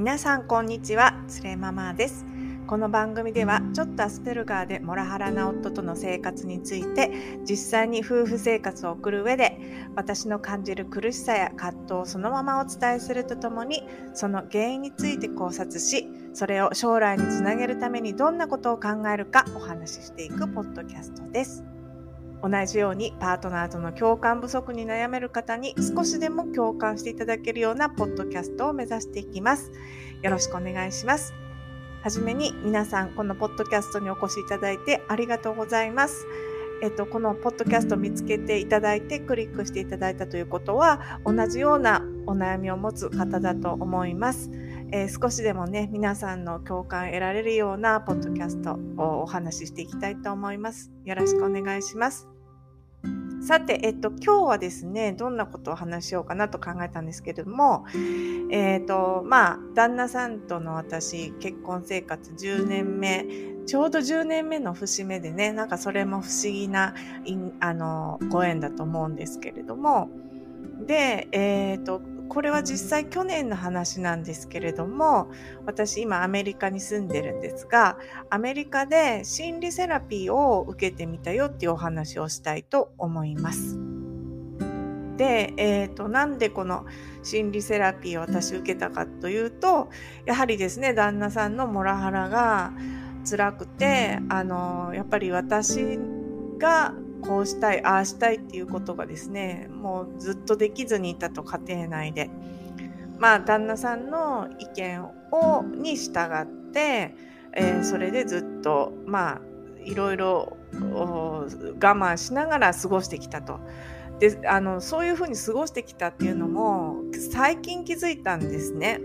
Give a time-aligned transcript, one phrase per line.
[0.00, 2.24] 皆さんこんにちはつれママです
[2.66, 7.10] この番組ではちょっとアスペルガーでモラハラな夫との生活について
[7.46, 9.60] 実際に夫婦生活を送る上で
[9.94, 21.62] 私の感じる苦しさや葛藤をそのままお伝えするとともにその原因について考察しそれを将来につなげるためにどんなことを考えるかお話ししていくポッドキャストです。
[22.42, 29.70] 同じようにパートナーとの共感不足に悩める方に少しでも共感していただけるようなポッドキャストを目指していきます。
[30.22, 31.34] よろしくお願いします。
[32.02, 36.26] はじめに皆さんこのポッドキャストにお越しいただいてありがとうございます。
[36.82, 44.50] えっと、このポッドキャストを見つけていただいてクリックしていただいたということは同じようなお悩みを持つ方だと思います。
[44.92, 50.90] えー、少しでもね皆さんの共感得られるようなポッドキャストをお話ししていきたいと思います。
[51.04, 52.28] よろしくお願いします。
[53.42, 57.86] さて、えっと、今日はですね、どんなことを話しようかなと考えたんですけれども、
[58.50, 63.26] えっ、と、まあ、旦那さんとの私、結婚生活10年目、
[63.64, 66.94] ちょうど10年目の節目でね、なんかそれも不思議な、
[67.60, 70.10] あの、ご縁だと思うんですけれども、
[70.86, 75.32] で、えっ、と、これは実際去年の話なんですけれども、
[75.66, 77.98] 私今アメリカに住んでるんですが、
[78.30, 83.76] アメリカで心理セラピーを受けてみたよっていうお話をしたいと思います。
[85.16, 86.86] で、えーと、なんでこの
[87.24, 89.90] 心理セラピーを私受けたかというと
[90.24, 92.72] やはりですね旦那さんのモラハラが
[93.28, 95.98] 辛くてあのやっぱり私
[96.58, 102.30] がこうしたいああしたいっていうことがですねもうずっとできずにいたと家庭内で
[103.18, 107.14] まあ旦那さんの意見をに従って、
[107.52, 109.40] えー、それでずっとまあ
[109.84, 113.60] いろいろ我慢しながら過ごしてきたと。
[114.18, 116.96] であのそういうふうに過ごしてきたっていうのも
[117.32, 119.00] 最近気づいたんですね。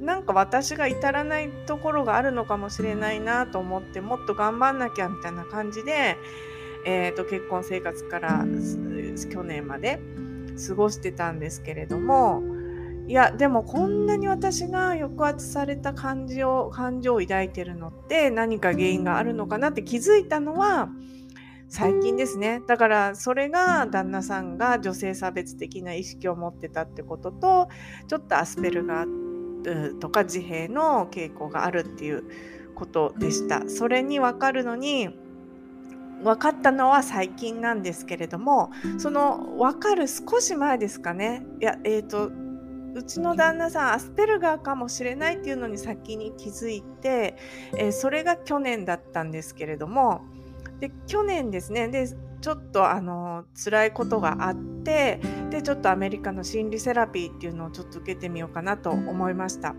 [0.00, 6.16] なんか私が至らないところがあるのかもしれないなと思ってもっと頑張んなきゃみたいな感じで
[6.86, 8.44] えーと、結婚生活から
[9.30, 10.00] 去年まで
[10.68, 12.42] 過ごしてたんですけれども
[13.06, 20.90] いやでもこんなに私が抑圧された感情感情を抱いてるのって何か原因があるのかなって気づいたのは
[21.68, 22.62] 最近ですね。
[22.66, 27.68] だからそれが旦那さんが女性差別的な意識を持ってたってことと
[28.08, 32.24] ちょっとアスペルガーとか自閉の傾向があるっていう
[32.74, 33.68] ことでした。
[33.68, 35.10] それに分かるのに
[36.22, 42.30] 分かったのは最近なんですけれどもその分かる少し前ですかねいやえっ、ー、と
[42.94, 47.36] うちの旦那さんアスペルガーかもしれないっていうのに先に気づいて、
[47.76, 50.22] えー、それが去年だったんですけれども
[50.80, 52.08] で去年ですねで
[52.40, 55.20] ちょっとあの辛いことがあって
[55.50, 59.74] でちょっとアメリカの心理セラピーっていうのをちょっと受けてみようかなと思いました。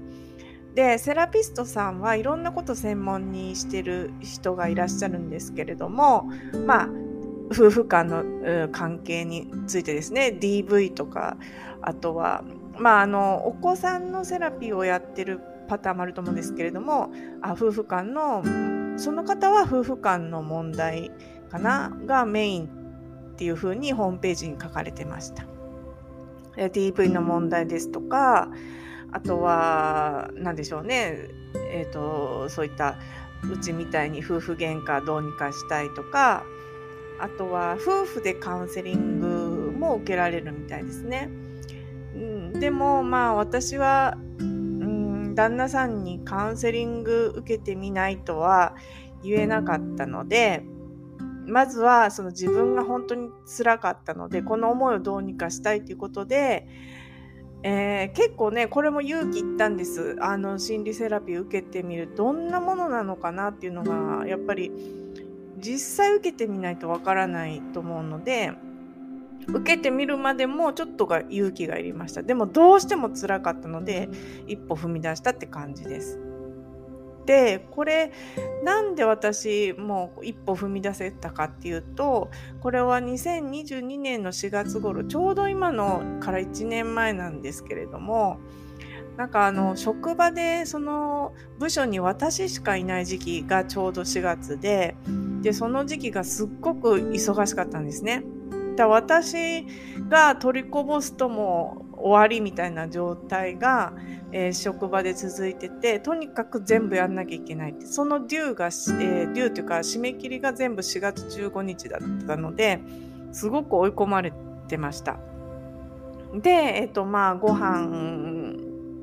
[0.75, 6.29] でセラピストさんはいろんなことを専門にしてる人がいらっしゃるんですけれども
[6.65, 6.89] まあ
[7.51, 11.37] 夫婦間の関係についてですね DV とか
[11.81, 12.43] あとは
[12.77, 17.11] まああのお子さんのセラピーをやってるパターンもあると思うんですけれども
[17.41, 18.43] あ夫婦間の
[18.97, 21.11] その方は夫婦間の問題
[21.49, 22.65] かながメイン
[23.33, 25.45] っていうふうにホームページに書かれてました。
[26.55, 28.49] DV の問題ですとか
[29.11, 31.29] あとは何でしょうね
[31.71, 32.97] えっ、ー、とそういった
[33.51, 36.43] うちみたいに夫婦喧嘩どうにかしたいとか
[37.19, 41.29] あとは夫婦でカウンセリングも受けられるみたいですね。
[42.15, 48.75] うん、でもまあ私は、うん、旦那さんにカウンセリング受けてみないとは
[49.23, 50.63] 言えなかったので
[51.45, 56.67] まずはその自分が本当につらかったのでこの思いをどうにかしたいということで
[57.63, 60.17] えー、結構ねこれも勇気いったんです。
[60.19, 62.13] あの心理セラピー受けてみる。
[62.15, 64.71] どんなものなのかなっていうのがやっぱり
[65.57, 68.51] 実際受けてみないとわからないと思うので
[69.47, 72.23] 受けてみるまでもちょっとが勇気がいりました。
[72.23, 74.09] でもどうしても辛かったので
[74.47, 76.30] 一歩踏み出したって感じです。
[77.25, 78.11] でこれ
[78.63, 82.31] なんで私もう一歩踏み出せたかっていうと
[82.61, 88.39] これは2022年の4月頃ちょうど今のから1年前なんですけれども
[89.17, 94.95] なんかあの職場でその部署に私しかいない時期がちょうど4月で
[95.41, 98.23] でその時期がすっごく忙しかったんですね。
[98.75, 99.65] だ私
[100.07, 103.93] が取りこぼすとも終わりみたいな状態が
[104.33, 112.79] えー、職場で続いててとにかく全部やんなきゃいけないってそのデューが、えー、デューというか締め切りが全部4月15日だったので
[113.33, 114.33] すごく追い込まれ
[114.67, 115.17] てました。
[116.33, 118.55] で、えっ、とまあご飯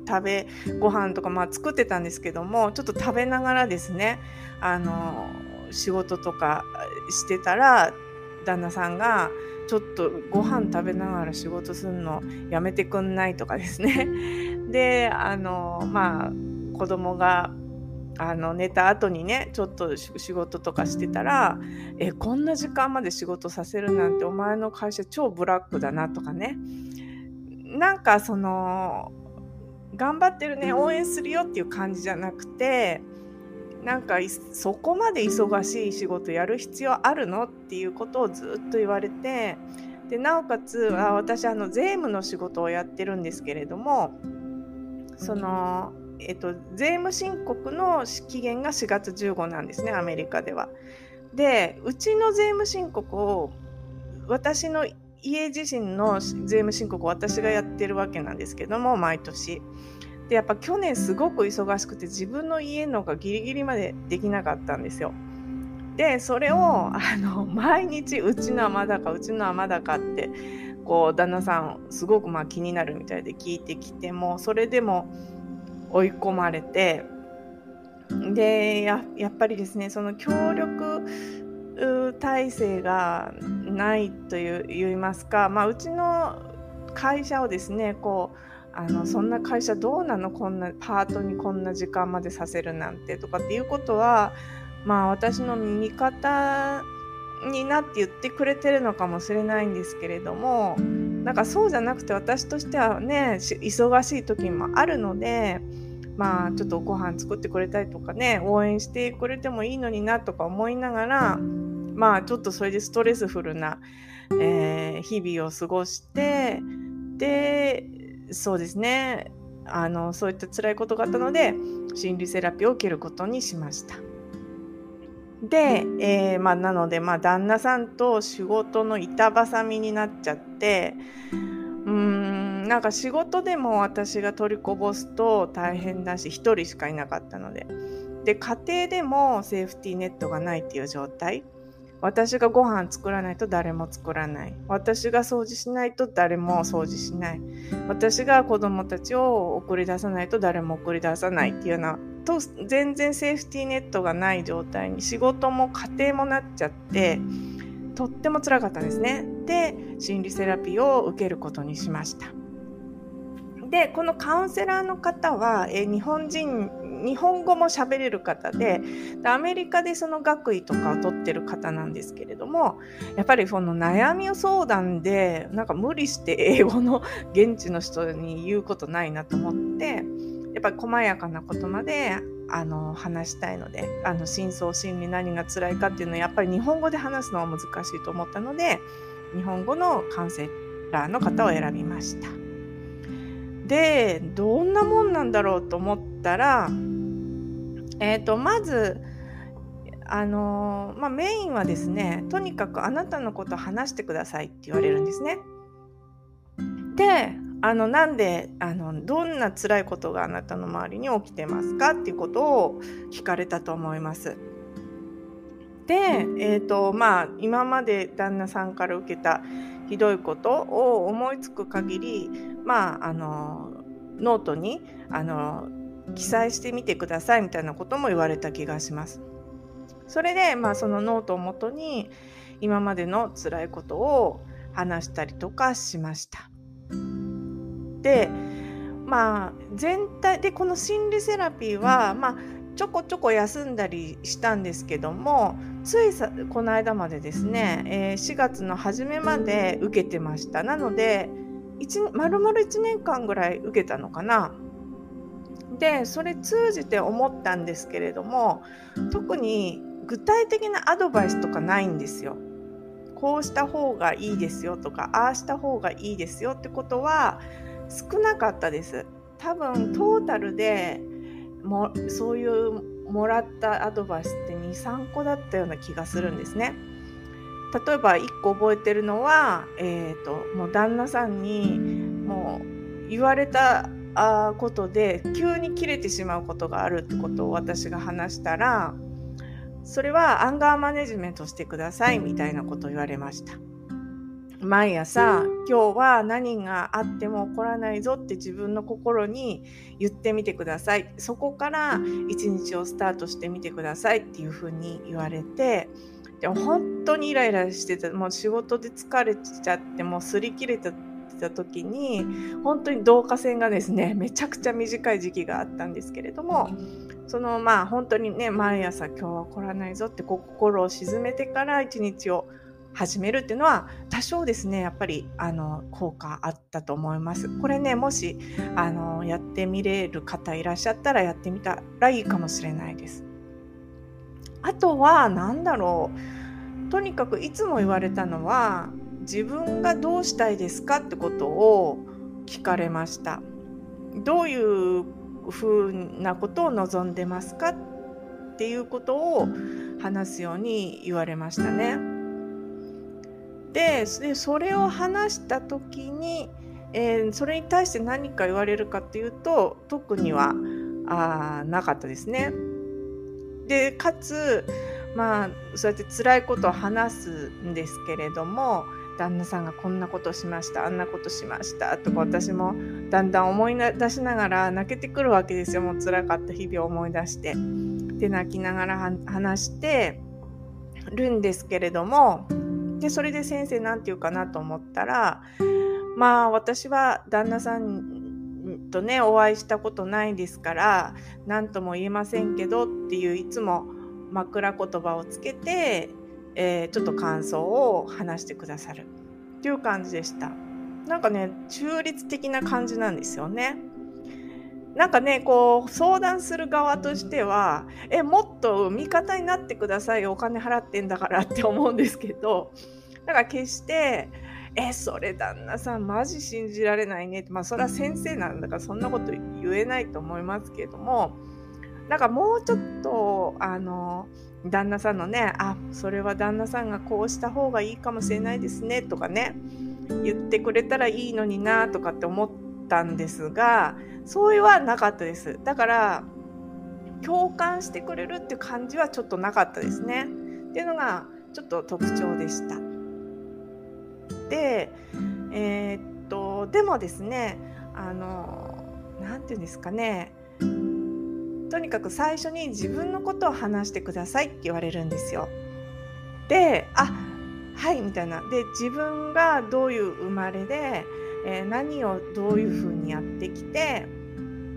[0.07, 0.47] 食べ
[0.79, 4.19] ご飯とかまあ作ってたんですけどもちょっと食べながらですね
[4.61, 5.29] あの
[5.71, 6.63] 仕事とか
[7.11, 7.93] してたら
[8.45, 9.29] 旦那さんが
[9.69, 14.07] ちょっとご飯食べながら仕事するのやめてくんないとかですね。
[14.71, 16.31] であのまあ
[16.75, 17.51] 子供が
[18.17, 21.59] あの寝た後にねちょっと仕事とかしてたら
[21.99, 26.57] 「えこんな時間まで仕事させるなんてお前の会社超ブラックだな」とかね。
[27.63, 29.11] なんかその
[29.95, 33.03] 頑張ってるね応援するよっていう感じじゃなくて
[33.83, 34.17] なんか
[34.53, 37.45] そこまで忙しい仕事やる必要あるの？
[37.45, 39.57] っていうことをずっと言われて
[40.09, 44.11] でなおかつあ私あの税務の仕事をやってるんですけれども
[45.17, 50.69] そのえっと、税務申告の期限が4月15なんですね、アメリカでは。
[51.33, 53.51] で、うちの税務申告を、
[54.27, 54.85] 私の
[55.21, 59.61] 家自身の税務申告を私がやってるわけなんですけども、毎年。
[60.29, 65.13] で、やっぱ去年すごく忙しくて、自分の家のがギリギリまでできなかったんですよ。
[65.97, 70.29] で、それを、あの、 毎日、うちのはまだか、うちのはまだかって、
[70.85, 75.11] こう、旦那さん、すごくまあ気になるみたいで聞いてきても、それでも、
[75.91, 77.03] 追い込まれて
[78.33, 86.41] でやっぱりですねその協力体制がないという言いますか、まあ、うちの
[86.93, 90.31] 会社をですねこうあのそんな会社どうなの？
[90.31, 94.33] こんなパートにこんな時間までさせるなんてとかっていうことは
[94.85, 96.83] まあ私の味方
[97.51, 100.77] になって言ってくれてるのかもしれないんですけれども
[101.23, 105.61] なんかそうじゃなくて私としてはね忙しい時もあるので
[106.17, 113.79] まあちょっとご飯作ってくれたりとかね応援してくれてもいいのになとか思いながらまあちょっとそれでストレスフルな、
[114.39, 116.61] えー、日々を過ごして
[117.17, 117.85] で
[118.31, 119.31] そうですね
[119.65, 121.53] あのそういった辛いことがあったので
[121.95, 123.95] 心理セラピーを受けることにしました。
[125.41, 130.95] で、えー、まあ、なので、まあ、旦那さんと仕事の板挟みになっちゃって、
[131.31, 137.67] うん、なんか仕事でも私が取りこぼすと大変だし、1人しかいなかったので。
[138.25, 141.43] で、家庭でもセーフティーネットがないっていう状態。
[142.01, 144.53] 私がご飯作らないと誰も作らない。
[144.67, 147.41] 私が掃除しないと誰も掃除しない。
[147.87, 157.19] 私が子供たちを送り出さないと誰も送り出さないっていうようなと全然セーフティーネットがない状態に仕事も家庭もなっちゃって
[157.95, 159.25] とっても辛かったんですね。
[159.45, 162.27] で心理セラピーを受けることにしました。
[163.69, 166.71] でこのカウンセラーの方は、え日本人
[167.03, 168.81] 日本語も喋れる方で
[169.21, 172.79] でアメリカでその学位とかを取ってる方なんですけれども
[173.15, 177.01] やっぱりその悩み相談でなんか無理して英語の
[177.33, 180.03] 現地の人に言うことないなと思って
[180.53, 182.17] やっぱり細やかなことまで
[182.51, 188.79] あの話したいのであの深層心理何が辛いかっていうのはやっぱり日本語で話すのは難しいと思ったので
[189.35, 190.49] 日本語のカウンセ
[190.91, 192.48] ラーの方を選びました。
[193.69, 196.69] でどんなもんなんだろうと思ったら、
[197.99, 198.99] えーと、まず
[200.11, 205.37] あのまあ、メインはですねとにかくあなたのことを話してくださいって言われるんですね。
[206.95, 212.81] であのなんであのどんな辛いことがあなたの周りに起きてますかっていうことを
[213.13, 214.35] 聞かれたと思います。
[215.85, 215.95] で、
[216.39, 219.43] えーとまあ、今まで旦那さんから受けた
[219.89, 222.29] ひどいことを思いつく限り、
[222.69, 223.71] まあ、あの
[224.19, 225.67] ノートにあの
[226.13, 229.21] 記載してみてくださいみたいなことも言われた気がします。
[230.05, 232.11] それで、まあ、そのノートをもとに
[232.61, 234.41] 今までの辛いことを
[234.73, 236.51] 話したりとかしました。
[238.03, 238.29] で
[239.03, 242.35] まあ全体でこの心理セラピーはまあ
[242.75, 251.31] ちょこちょこ休んだりしたんですけどもついさこの間までですね、えー、4月の初めまで受けてましたなので
[252.13, 254.53] 丸々1年間ぐらい受けたのかな
[255.79, 258.63] でそれ通じて思ったんですけれども
[259.11, 262.35] 特に具体的なアドバイスとかないんですよ。
[263.15, 267.41] こうした方がいいですよとかああした方がいいですよってことは
[267.89, 269.05] 少なかったです。
[269.37, 271.01] 多分トータルで
[271.63, 272.81] もそういう
[273.11, 276.75] もらったアドバイスって23個だったような気がするんですね。
[277.73, 283.89] 例えば1個覚えてるのは、えーと、もう旦那さんにもう言われた
[284.57, 288.93] ことで急に切れてしまうことがあるってことを私が話したら
[289.83, 293.53] それはアンガーマネジメントしてくださいみたいなことを言われました。
[294.61, 299.63] 毎朝今日は何があっても起こらないぞって自分の心に
[299.99, 305.87] 言ってみてくださいそこから一日をスタートしてみてくださいっていうふうに言われて
[306.39, 310.93] でも本当にイライラしててもう仕事で疲れちゃってもう擦り切れて
[311.39, 312.25] た時に
[312.63, 316.69] 本当に導火線がですね めちゃくちゃ短い時期があったんですけれども
[317.27, 322.47] そのまあ本当にね毎朝今日は来らないぞって心を鎮めてから一日を
[322.93, 327.47] 始めるっていうのは多少ですねやっぱりあの効果あったと思います。
[327.59, 328.37] これねもし
[328.75, 333.28] あのやってみれる方いらっしゃったらやってみたらいいかもしれないです。
[334.61, 336.11] あとは何だろ
[336.87, 338.89] うとにかくいつも言われたのは
[339.21, 341.99] 自分がどうしたいですかってことを
[342.45, 343.41] 聞かれました
[344.23, 345.03] どういう
[345.51, 347.75] ふうなことを望んでますかっ
[348.57, 349.47] ていうことを
[350.01, 351.97] 話すように言われましたね。
[353.71, 356.49] でそれを話した時に、
[356.91, 360.53] えー、それに対して何か言われるかっていうと特には
[361.07, 362.51] あなかったですね。
[363.69, 364.65] でかつ
[365.15, 368.83] まあそうやって辛いことを話すんですけれども
[369.17, 372.73] 旦那さんがこんなことしましたあんなことしましたとか私も
[373.09, 377.55] だんだん思い出しながら泣けてくるわけですよもう辛かった日々を思い出して。
[378.19, 380.19] で泣きながら話して
[381.11, 382.47] るんですけれども
[382.99, 385.41] でそれで先生何て言うかなと思ったら
[386.17, 388.18] まあ私は旦那さん
[388.89, 391.15] とねお会いしたことないですから
[391.47, 393.85] 何とも言えませんけどっていういつも
[394.31, 396.09] 枕言葉をつけて、
[396.55, 399.07] えー、ちょっと感想を話してくださる
[399.57, 400.51] っていう感じでした。
[401.07, 403.77] なんかね中立的な感じなんですよね。
[404.95, 412.71] なんかねこう相談する側としてはえもっと味方になってくださいお金払ってんだからって思うんですけど
[413.25, 414.29] だから決して
[414.79, 421.35] えそれ旦那さんマジ信じられないねってまあそれは先生なんだからそんなこと言えないと思いますけれども
[422.07, 424.27] なんかもうちょっとあの
[424.65, 429.55] 旦那さんのねあそれは旦那さんがこうした方がいいかもしれないですねとかね
[430.23, 432.49] 言ってくれたらいいのになとかって思っ
[432.87, 433.95] たんですが
[434.25, 435.59] そういうはなかったです。
[435.63, 436.23] だから
[437.21, 440.25] 共感してくれるって感じはちょっとなかったですね。
[440.69, 442.88] っていうのがちょっと特徴でした。
[444.49, 444.91] で、
[445.51, 447.57] えー、っとでもですね
[447.95, 448.83] あの
[449.21, 455.47] 何て言うんですかねとにかく最初に自分のことを話してくださいって言われるんですよ。
[456.47, 457.11] であ
[457.75, 461.05] はいみたいなで自分がどういう生まれで、
[461.45, 464.07] えー、何をどういうふうにやってきて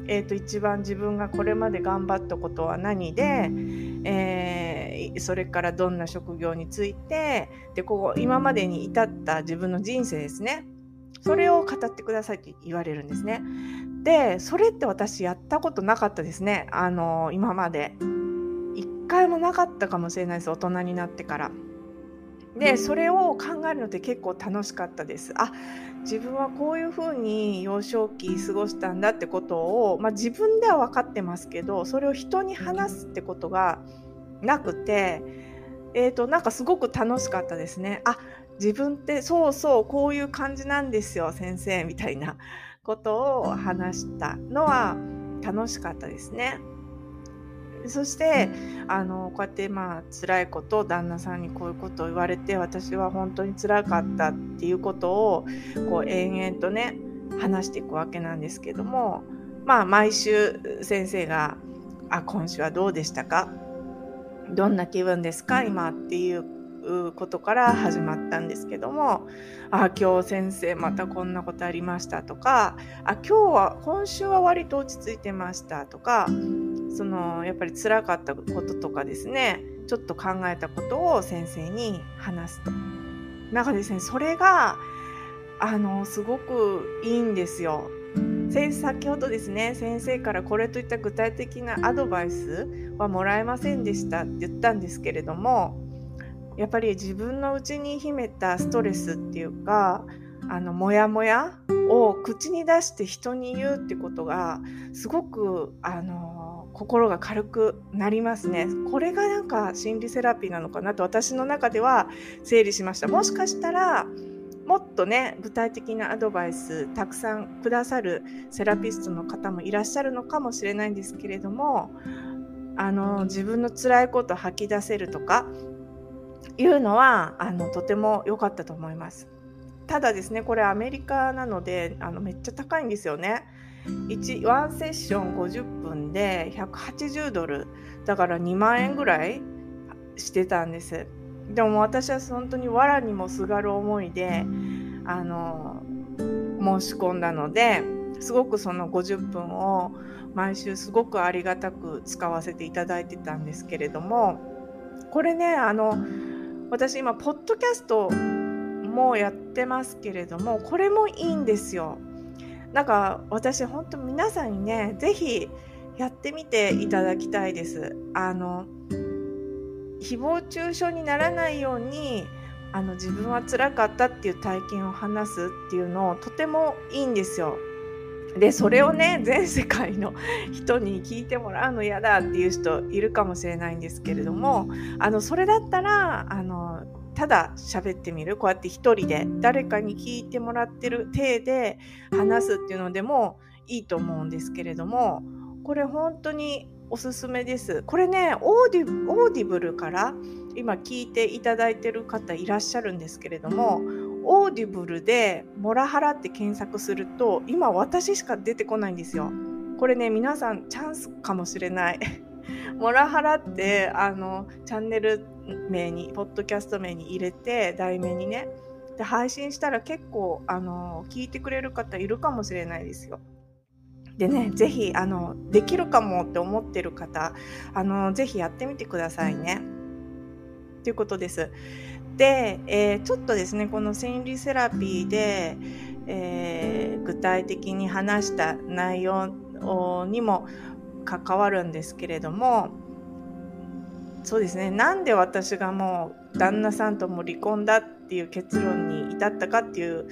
[0.09, 3.51] えーと、一番自分がこれまで頑張ったことは何で、
[4.05, 10.67] えー、それからどんな職業についてでこう今までに至った自分の人生ですね
[11.21, 13.43] それを語ってくださいって言われるんですね。
[14.03, 17.95] でそれって私やったことなかったですねあの今まで。
[18.75, 21.51] 一回もなかったかもしれないです大人になってから。
[22.59, 25.33] でそれを考えるのって結構楽しかったです。
[25.37, 25.53] あ
[26.03, 33.79] 自分はこういうふうに幼少期過ごしたんだってことを、まあ、自分では分かってますけどそれを人に話すってことが
[34.41, 35.23] なくて、
[35.95, 38.03] えーと、なんかすごく楽しかったですね。
[38.05, 38.19] あ
[38.59, 42.37] 自分ってそうそうこういう感じなんですよ先生みたいな
[42.83, 44.97] ことを話したのは
[45.43, 46.61] 楽しかったですね。
[47.87, 48.49] そして
[48.89, 55.47] あのこうやってまあ辛いことを旦那さんにこういうことを言われて私は本当に辛かったっていうことを
[55.91, 56.97] こう延々とね
[57.41, 59.23] 話していくわけなんですけども
[59.65, 61.57] まあ毎週先生が
[62.11, 63.49] 「あ今週はどうでしたか？
[64.51, 65.63] どんな気分ですか？
[65.63, 66.45] 今」っていう
[67.15, 69.29] ことから始まったんですけども
[69.71, 76.27] 「あ今日先生またこんなことありました」とか「あ今日は今週は割と落ち着いてました」とか
[76.95, 82.71] そのやっぱり辛かったこととかですねちょっと考えたことを先生に話すと。
[83.53, 84.77] なんかですねそれが
[85.61, 87.91] あのすごくいいんですよ。
[88.51, 95.79] 先先ほどですね先生からこれといった具体的なアドバイスはもらえませんでしたって言ったんですけれども
[96.59, 100.05] やっぱり自分の内に秘めたストレスっていうか
[100.51, 101.57] あのモヤモヤ
[101.89, 104.61] を口に出して人に言うってことが
[104.93, 106.42] すごくあの
[106.73, 108.67] 心が軽くなりますね。
[108.91, 112.09] これがなんか心理セラピーなのかなと私の中では
[112.43, 113.09] 整理しました。
[113.09, 114.07] もしかしたら
[114.67, 121.91] もっとね具体的なアドバイスたくさんくださるセラピストの方もいらっしゃるのかもしれないんですけれども
[122.77, 125.47] あの自分の辛いことを吐き出せるとか
[126.57, 129.29] いうのはあのとても良かったと思います。
[129.87, 133.45] ただですねこれアメリカなのであのめっちゃ高いんですよね。
[133.87, 137.67] 1ワンセッション50分で180ドル。
[138.05, 139.43] だから2万円ぐらい
[140.17, 141.07] してたんです。
[141.51, 144.47] でも私は本当に藁にもすがる思いで
[145.05, 145.83] あの
[146.19, 147.83] 申し込んだので
[148.21, 149.93] すごくその50分を
[150.35, 154.41] 毎週すごくありがたく使わせていただいてたんですけれども
[155.11, 155.99] これねあの
[156.71, 161.99] 私今ポッドキャストもやってますけれどもこれもいいんですよ。
[162.73, 165.51] なんか私本当皆さんにね是非
[165.99, 167.97] やってみていただきたいです。
[168.15, 168.67] あの
[170.01, 172.25] 誹謗中傷にならないように
[172.73, 177.57] あの自分は辛かったっていう体験を話すっていうのをとてもいいんですよ。
[178.39, 180.15] でそれをね全世界の
[180.53, 186.62] 人に聞いてもらうの嫌だっていう人いるかもしれないんですけれどもあのそれだったらあの
[187.15, 191.79] ただ喋ってみるこうやって一人で誰かに聞いてもらってる体で
[192.11, 195.23] 話すっていうのでもいいと思うんですけれども
[195.65, 197.83] これ本当におすすめです。
[197.85, 200.13] これねオーディ Audible から
[200.55, 203.81] 今聞いていただいてる方いらっしゃるんですけれども
[204.25, 209.33] Audible でモラハラって検索すると今私しか出てこないんですよ。
[209.79, 212.01] これね皆さんチャンスかもしれない。
[212.79, 215.25] モラハラってあのチャンネル
[215.71, 218.49] 名にポッドキャスト名に入れて題名にね
[218.97, 223.21] で配信したら結構あの聞いてくれる方いるかもしれないですよ。
[224.19, 227.33] でね、ぜひ、あの、できるかもって思ってる方、
[227.73, 229.63] あの、ぜひやってみてくださいね。
[230.85, 231.51] ということです。
[232.17, 235.57] で、えー、ちょっとですね、この心理セラピーで、
[236.07, 239.33] えー、具体的に話した内容
[240.07, 240.47] にも
[241.05, 242.71] 関わるんですけれども、
[244.25, 250.07] そうですね、なんで私がもう旦那さんとも離婚だっていう結論に至ったかっていう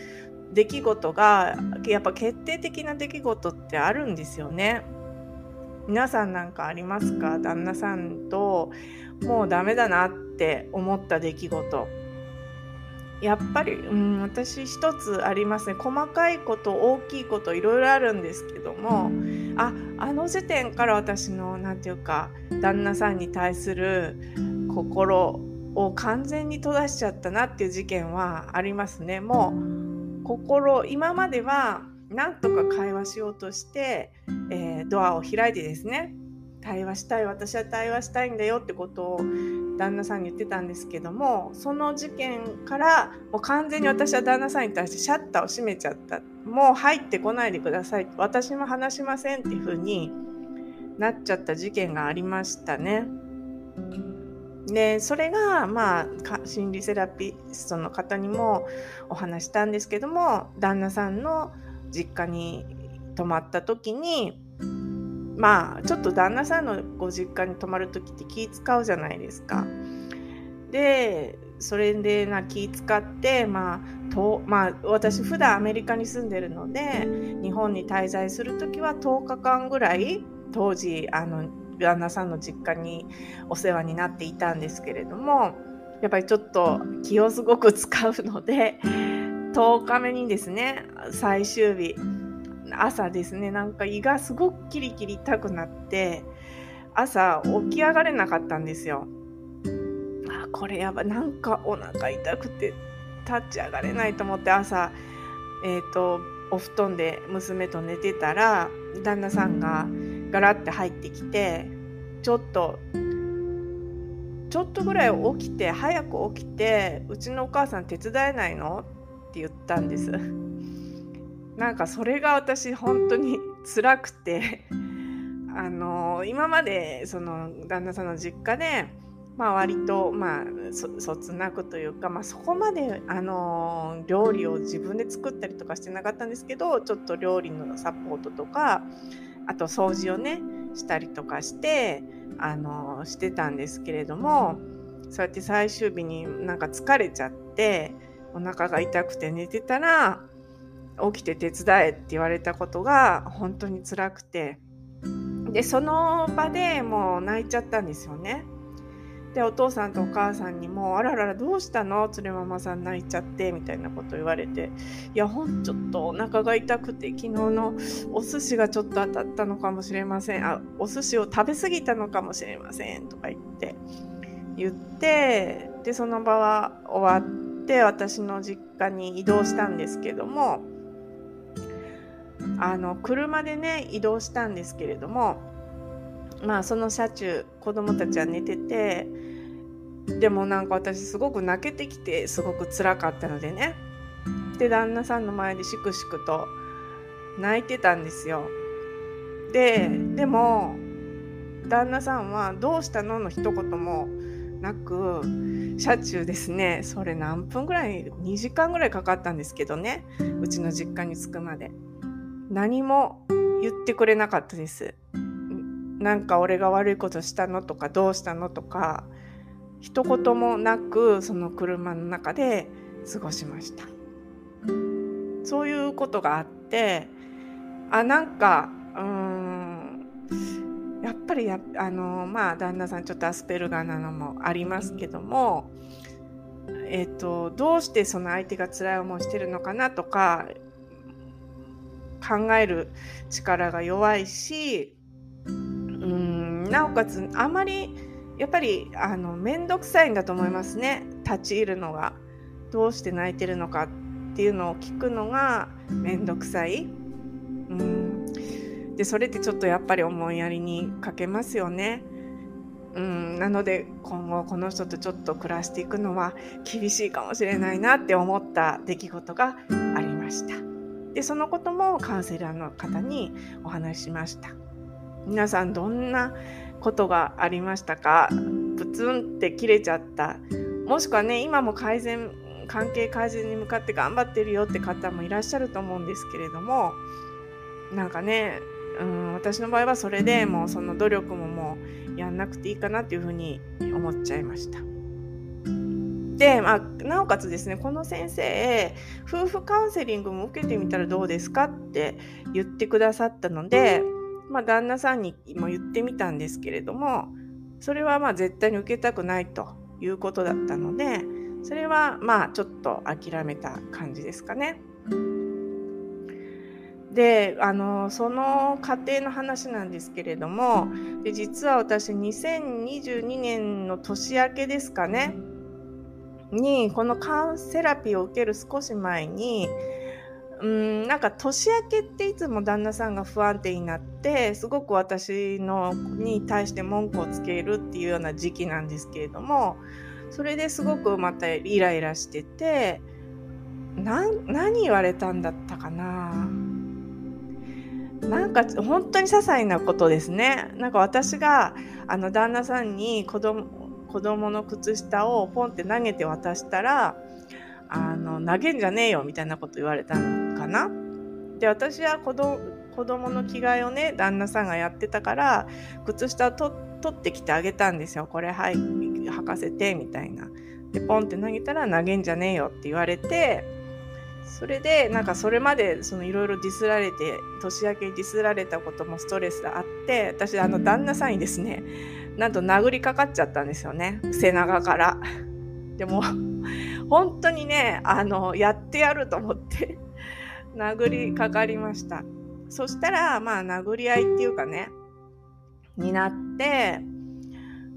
[0.52, 1.56] 出来事が
[1.86, 4.82] やっぱ決定的な出来事ってあるんですよね。
[5.86, 7.38] 皆さんなんかありますか？
[7.38, 8.70] 旦那さんと
[9.22, 11.88] もうダメだなって思った出来事。
[13.20, 15.74] やっぱり、うん、私一つありますね。
[15.74, 19.10] 細かいこと大きいこといろいろあるんですけども
[19.56, 22.30] ああの時点から私の何て言うか
[22.62, 24.16] 旦那さんに対する
[24.68, 25.40] 心
[25.74, 29.20] を完全に閉ざしちゃったなっていう事件はありますね。
[29.20, 34.12] もう心今まではなんとか会話しようとして、
[34.50, 36.14] えー、ドアを開いてですね
[36.62, 39.20] 対話したい私は対話したいんだよってことを
[39.78, 50.12] 旦那さんに言ってたんですけどもその事件からもう完全に私は旦那さんに対してシャッターを閉めちゃったもう入ってこないでください私も話しませんっていう風に
[50.98, 53.06] なっちゃった事件がありましたね。
[54.66, 56.06] でそれがまあ
[56.44, 58.66] 心理セラピストの方にも
[59.08, 61.52] お話したんですけども旦那さんの
[61.90, 62.64] 実家に
[63.16, 64.38] 泊まった時に
[65.40, 69.66] まあちょっと旦那さんのご実家に泊まる時って気使うじゃないですか。
[70.70, 77.08] でそれでな気使ってまあとまあ私普段アメリカに住んでるので
[77.42, 80.22] 日本に滞在する時は10日間ぐらい
[80.52, 81.48] 当時あの
[81.78, 83.06] 旦那さんの実家に
[83.48, 85.54] お世話になっていたんですけれども
[86.02, 88.78] やっぱりちょっと気をすごく使うので
[89.54, 91.94] 10日目にですね最終日
[92.74, 93.50] 朝ですね。
[93.50, 96.22] なんか胃がすごくキリキリ痛くなって
[96.94, 99.06] 朝起き上がれなかったんですよ。
[100.30, 102.74] あこれやばなんかお腹痛くて
[103.26, 104.92] 立ち上がれないと思って朝
[105.64, 108.68] えっ、ー、とお布団で娘と寝てたら
[109.04, 109.86] 旦那さんが
[110.30, 111.66] ガラッて入ってきて
[112.22, 112.78] ちょっと
[114.50, 118.84] ちょっとぐらい起きて早く起きてうちのお母さん手伝えないの？
[119.30, 120.39] って言ったんです。
[121.60, 123.38] なんかそれが私本当に
[123.74, 124.66] 辛くて
[125.54, 128.86] あの今までその旦那さんの実家で
[129.36, 138.82] まあ割とまあそつなくというか、まあ、そこまであの料理を自分で作ったりとかしてなかったんですけどちょっと料理のサポートとか
[139.46, 140.40] あと掃除をね
[140.74, 142.02] したりとかして
[142.38, 144.58] あのしてたんですけれども
[145.10, 147.92] そうやって最終日になんか疲れちゃって
[148.32, 150.22] お腹が痛くて寝てたら
[151.12, 154.58] 起きて手伝えって言われたことが本当に辛くて。
[155.52, 158.44] でその場でもう泣いちゃったんですよね。
[159.34, 162.08] でお父さんとお母さんにも「あらららどうしたの？
[162.16, 164.70] 連れママさん泣いちゃって」みたいなこと言われて
[165.14, 167.74] 「いやほんちょっとお腹が痛くて昨日の
[168.12, 170.46] お寿司がちょっと当たったのかもしれません。
[170.46, 173.74] あお寿司を食べ過ぎたのかもしれません」とか言って。
[174.56, 180.60] 言ってでその場は終わっで私の実家に移動したんですけども
[182.58, 185.40] あの車でね移動したんですけれども
[186.44, 189.06] まあその車中子供たちは寝てて
[190.06, 193.74] でもなんか私すごく泣けてきてすごく辛かったのでね
[194.58, 196.46] で旦那さんの前でしくしくと
[197.38, 198.44] 泣いてたんですよ
[199.52, 200.76] ででも
[201.66, 204.08] 旦那さんは「どうしたの?」の一言も
[204.60, 205.22] なく
[205.78, 210.04] 車中ですねそれ何分ぐらい2時間ぐらいかかったんですけどね
[210.40, 211.70] うちの実家に着くまで
[212.50, 213.24] 何も
[213.62, 214.94] 言ってくれなかったです。
[216.00, 219.04] なんか俺が悪いことしたのとかどうしたのとか
[219.80, 222.68] 一言もなくその車の中で
[223.10, 223.84] 過ごしました。
[225.44, 227.08] そういうことがあって
[227.90, 230.06] あなんかうん
[231.02, 235.70] やっぱりやあのまあ旦那さんちょっとアスペルガーなのもありますけども
[236.86, 240.46] えっ、とどうしてその相手が辛い思いしてるのかなとか
[242.20, 242.90] 考える
[243.30, 244.96] 力が弱いし
[245.46, 247.94] うんなおかつあまり
[248.38, 252.14] やっぱりあの面倒くさいんだと思いますね立ち入るのが
[252.70, 253.88] どうして泣いてるのかっ
[254.34, 256.84] ていうのを聞くのが面倒くさい。
[256.84, 256.88] う
[257.74, 258.10] ん
[258.96, 262.02] でそれってちょっとやっぱり思いやりに欠けますよね。
[262.94, 266.34] うん、なので今後この人とちょっと暮らしていくのは
[266.70, 269.56] 厳しいかもしれないなって思った出来事が
[269.96, 270.69] ありました。
[271.14, 273.32] でそのこともカウンセラーの方に
[273.64, 274.50] お話ししました。
[275.26, 276.34] 皆さんどんな
[276.80, 278.28] ことがありましたか？
[278.78, 280.38] プツンって切れちゃった
[280.86, 282.30] もしくはね今も改善
[282.66, 286.92] 関係改善に向かって頑張ってるよって方もいらっしゃると思うんですけれども
[287.92, 288.60] なんかね
[288.98, 291.76] うん私の場合はそれでもうその努力もも
[292.16, 294.89] うやんなくていいかなっていうふうに思っちゃいました。
[296.40, 298.94] で、まあ、なおかつですねこの先生
[299.28, 302.16] 夫婦カウンセリングも受けてみたらどうですかって
[302.54, 304.02] 言ってくださったので、
[304.48, 307.28] まあ、旦那さんにも言ってみたんですけれども
[307.78, 309.68] それはまあ絶対に受けたくないと
[310.00, 311.20] いうことだったので
[311.62, 314.80] それはまあちょっと諦めた感じですかね。
[317.12, 320.86] であのその過程の話なんですけれども
[321.24, 325.34] で実は私2022年の年明けですかね
[326.52, 329.68] にこのカウンセラピーを受ける少し前に
[330.60, 339.76] うんなんか年明けっていつも旦那さんが不安定になってすごく私のに対して文句をつけるっていうような時期なんですけれども
[340.30, 343.00] それですごくまたイライラしてて
[343.96, 346.48] 何言われたんだったかな
[348.22, 350.72] なんか本当に些細なことですね。
[350.76, 351.74] なんか私が
[352.06, 353.79] あの旦那さんに子供
[354.10, 357.16] 子供の靴下をポンって投げて渡したら
[357.88, 360.90] あの投げんじゃねえよみたいなこと言われたのかな？
[361.58, 362.58] で私は子供
[362.94, 365.66] 子供の着替えをね旦那さんがやってたから
[366.04, 366.72] 靴下を取
[367.08, 368.26] ってきてあげたんですよ。
[368.26, 370.48] これはい履かせてみたいな。
[370.92, 373.64] でポンって投げたら投げんじゃねえよって言われて
[374.44, 377.14] それでなんかそれまでそのいろいろディスられて
[377.62, 381.82] 年明けにディスられたこともストレスがあって私あの旦那さんにですね
[382.40, 384.18] なんと殴りかかっちゃったんですよね。
[384.32, 385.18] 背中から。
[385.98, 386.22] でも
[387.10, 389.98] 本当にねあのやってやると思って。
[390.74, 392.24] 殴りかかりました。
[392.70, 394.88] そしたらまあ殴り合いっていうかね。
[395.98, 397.00] になって。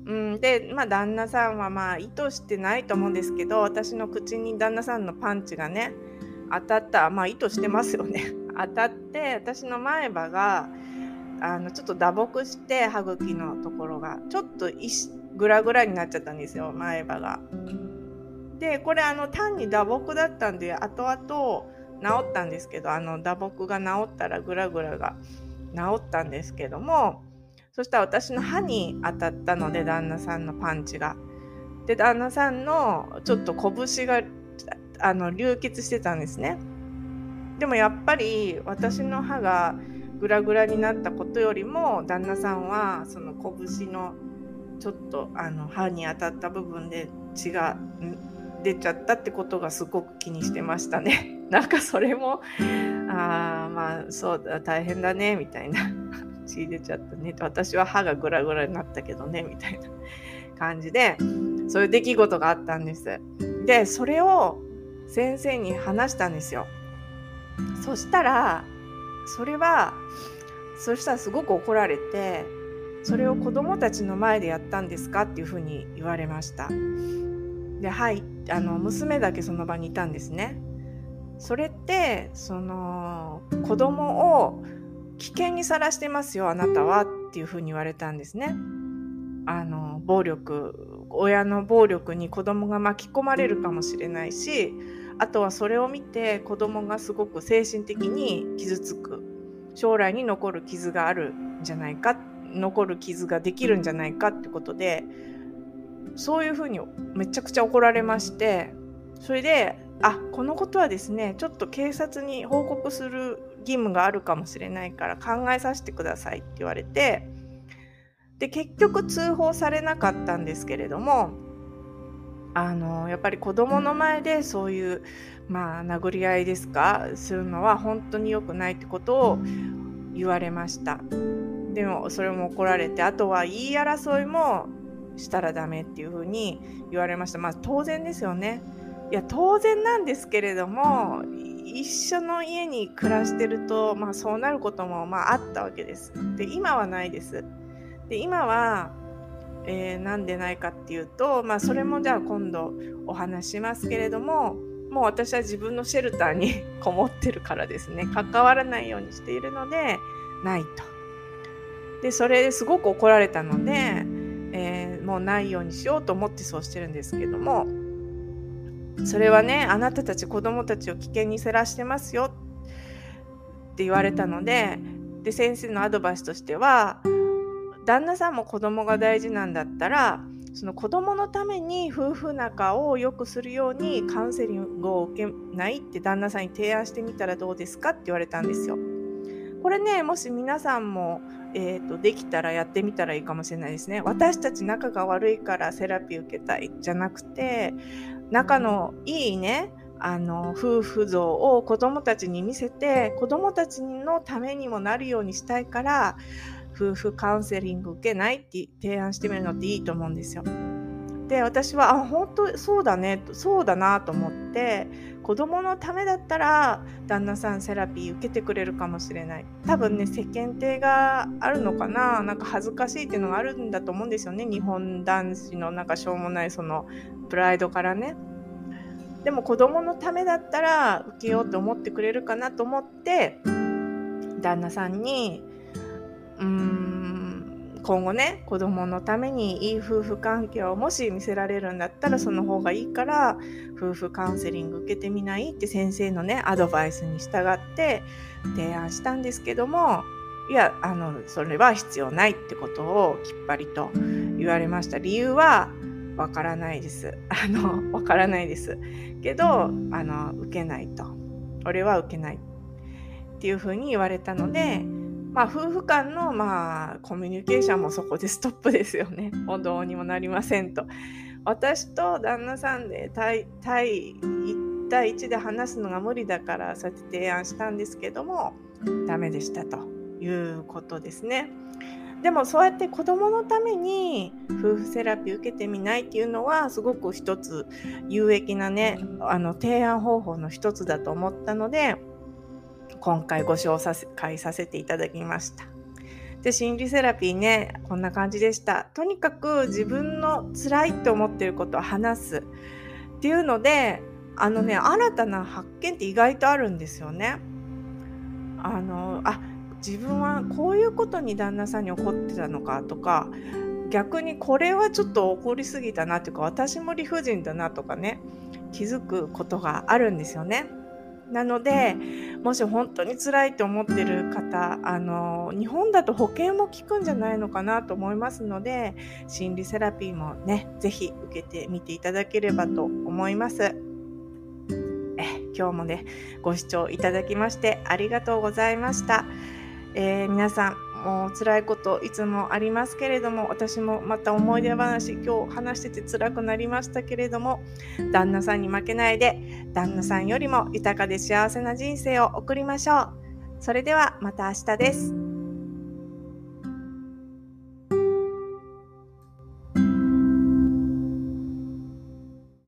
[0.05, 5.93] うん、で、まあ、旦那さんはまあ意図してないと思うんですけど私の口に旦那さんのパンチがね
[6.51, 7.09] 当たった。
[7.09, 8.33] まあ意図してますよね。
[8.57, 10.67] 当たって私の前歯が
[11.43, 14.71] あのちょっと打撲して歯茎のところがちょっと
[15.35, 17.41] グラグラになっちゃったんですよ前歯が。
[18.59, 21.65] でこれあの単に打撲だったんで後々
[22.01, 25.17] 治ったんですけどあの打撲が治ったらグラグラが
[25.75, 27.21] 治ったんですけども
[27.73, 31.17] そしたら私の歯に当たったので旦那さんのパンチが。
[31.87, 34.21] で旦那さんのちょっと拳が
[34.99, 36.57] あの流血してたんですね。
[37.59, 39.75] でもやっぱり私の歯が
[40.23, 44.13] グラグラになったことよりも旦那さんはその拳の
[44.79, 47.77] ちょっとあの歯に当たった部分で血が
[48.63, 51.41] 出ちゃったってことがすごく気にしてましたね。
[51.51, 52.41] なんかそれも
[53.09, 55.91] あまあそうだ大変だねみたいな
[56.45, 59.89] 血出ちゃったね私は歯がグラグラになったけどねみたいな
[60.57, 61.17] 感じで
[61.67, 63.19] そういう出来事があったんです。
[63.65, 64.61] でそれを
[65.05, 66.65] 先生に話したんですよ。
[67.83, 68.63] そしたら
[69.25, 69.93] それは
[70.77, 72.45] そしたらすごく怒られて
[73.03, 76.69] それを子供たちの前でやったんですかっていうふうに言われました。
[77.83, 80.57] ではいあの娘だけその場にいたんですね
[81.37, 84.63] それってその子供を
[85.17, 88.55] 危険にさらしてますよあなたはっていうふうに言われたんですね
[89.45, 94.73] あの暴力親の暴力に子供が巻き込まれるかもしれないし
[95.19, 99.33] あとはそれを見て子供がすごく精神的に傷つく。
[99.75, 102.17] 将来に残る傷があるんじゃないか
[102.53, 105.03] 残る傷ができるんじゃないかってことで
[106.15, 106.79] そういうふうに
[107.15, 108.73] めちゃくちゃ怒られまして
[109.19, 117.27] それであこのことはですねちょっと警察に報告する義務があるかもしれないから考えさせてくださいって言われて
[118.37, 121.31] で結局通報されなかったんですけれども
[122.53, 125.01] あのやっぱり子供の前でそういう
[125.47, 127.09] まあ殴り合いですか？
[127.15, 129.39] するのは本当に良くないってことを
[130.13, 130.99] 言われました。
[131.73, 134.67] でもそれも怒られてあとは言い争いも
[135.17, 136.59] したらダメっていうふうに
[136.91, 137.39] 言われました。
[137.39, 138.61] まあ当然ですよね。
[139.11, 141.23] いや当然なんですけれども
[141.65, 146.13] 一緒の家に暮らしてると、まあ、そうなることもまああったわけです。
[146.35, 147.43] で今はないです。
[148.09, 148.91] で今は
[149.65, 152.73] えー、なんでないかっていうと、まあ、それもじゃあ今度
[153.07, 154.55] お話しますけれども
[154.89, 159.99] もう私は自分のシェルターに こもってるからですね関わらないようにしているので
[160.43, 160.67] ないと。
[162.01, 163.71] でそれですごく怒られたので、
[164.51, 167.65] えー、もうないようにしようと思ってそうしてるんですけども
[169.05, 172.25] それはねあなたたち子供たちを危険にさらしてますよ
[173.73, 174.79] って言われたので
[175.23, 177.01] で先生のアドバイスとしては
[177.85, 188.77] 旦那さんも子供が大事なんだったらその子供のために夫婦仲を良くするようにカウンセリングを受けないって旦那さんに提案してみたらどうですかって言われたんですよ。
[189.63, 191.21] これねもし皆さんも、
[191.55, 194.01] えーと、できたらやってみたらいいかもしれないですね。
[194.01, 197.73] 私たち仲が悪いからセラピー受けたいじゃなくて
[198.29, 206.17] 仲のいいねあの夫婦像を子供たちに見せて子供たちのためにもなるようにしたいから
[206.75, 210.43] 夫婦カウンセリング受けないって提案してみるのっていいと思うんですよ。
[211.27, 214.87] で私はあ本当そうだねそうだなと思って
[215.23, 219.45] 子供のためだったら旦那さんセラピー受けてくれるかもしれない。
[219.65, 224.45] 多分ね世間体があるのかななんか恥ずかしいっていうのがあるんだと思うんですよね。
[224.45, 226.85] 日本男子のなんかしょうもないその
[227.29, 228.15] プライドからね。
[229.23, 233.39] でも子供のためだったら受けようと思ってくれるかなと思って
[234.41, 235.41] 旦那さんに
[236.43, 243.37] うーん今後ね子供のためにいい夫婦関係をもし見せられるんだったらその方がいいから
[243.75, 248.01] 夫婦カウンセリング受けてみないって先生のねアドバイスに従って
[248.55, 250.03] 提案したんですけども
[250.49, 253.91] いやあのそれは必要ないってことをきっぱりと
[254.37, 254.97] 言われました。
[254.97, 255.69] 理由は
[256.17, 257.17] わからないです。
[257.29, 258.77] あのわからないです。
[259.21, 261.05] けどあの受けないと。
[261.65, 262.35] 俺は受けない。
[262.35, 264.85] っていうふうに言われたので
[265.33, 269.31] まあ、夫婦間の、まあ、コミュニケーションもそこでストップですよね。
[269.45, 270.85] もうどうにもなりませんと。
[271.43, 278.53] 私と旦那さんで対対1対1で話すのが無理だからそうやって提案したんですけども
[279.07, 279.79] ダメでしたと
[280.21, 281.49] いうことですね。
[282.21, 287.67] でもそうやって子供のために夫婦セラピー受けてみないっていうのはすごく一つ
[288.07, 291.97] 有益なねあの提案方法の一つだと思ったので
[293.03, 293.77] 今回ご紹
[294.15, 295.65] 介させていただきました。
[296.41, 302.43] で心理セラピーねこんな感じでしたとにかく自分の辛いって思ってることを話す
[303.17, 304.01] っていうので
[304.37, 307.39] あのね新たな発見って意外とあるんですよね
[308.61, 309.39] あのあ
[309.85, 313.29] 自分はこういうことに旦那さんに怒ってたのかとか
[313.89, 318.19] 逆にこれはちょっと怒りすぎたなというか私も理不尽だなとかね
[318.71, 320.82] 気づくことがあるんですよね。
[321.33, 321.95] なので
[322.43, 328.95] もし本当に辛いと思ってる方あの日本だと保険も効くんじゃないのかなと思いますので
[329.27, 333.63] 心理セラピーもね是非受けてみていただければと思います。
[333.63, 336.05] え今日もね
[336.41, 339.25] ご視聴いただきましてありがとうございました。
[339.95, 347.61] えー、皆さんもう辛いこといつもありますけれども私もまた思い出話今日話してて辛くなりましたけれども
[348.11, 353.13] 旦那さんに負けないで旦那さんよりも豊かで幸せな人生を送りましょう。
[353.59, 355.32] それではまた明日です。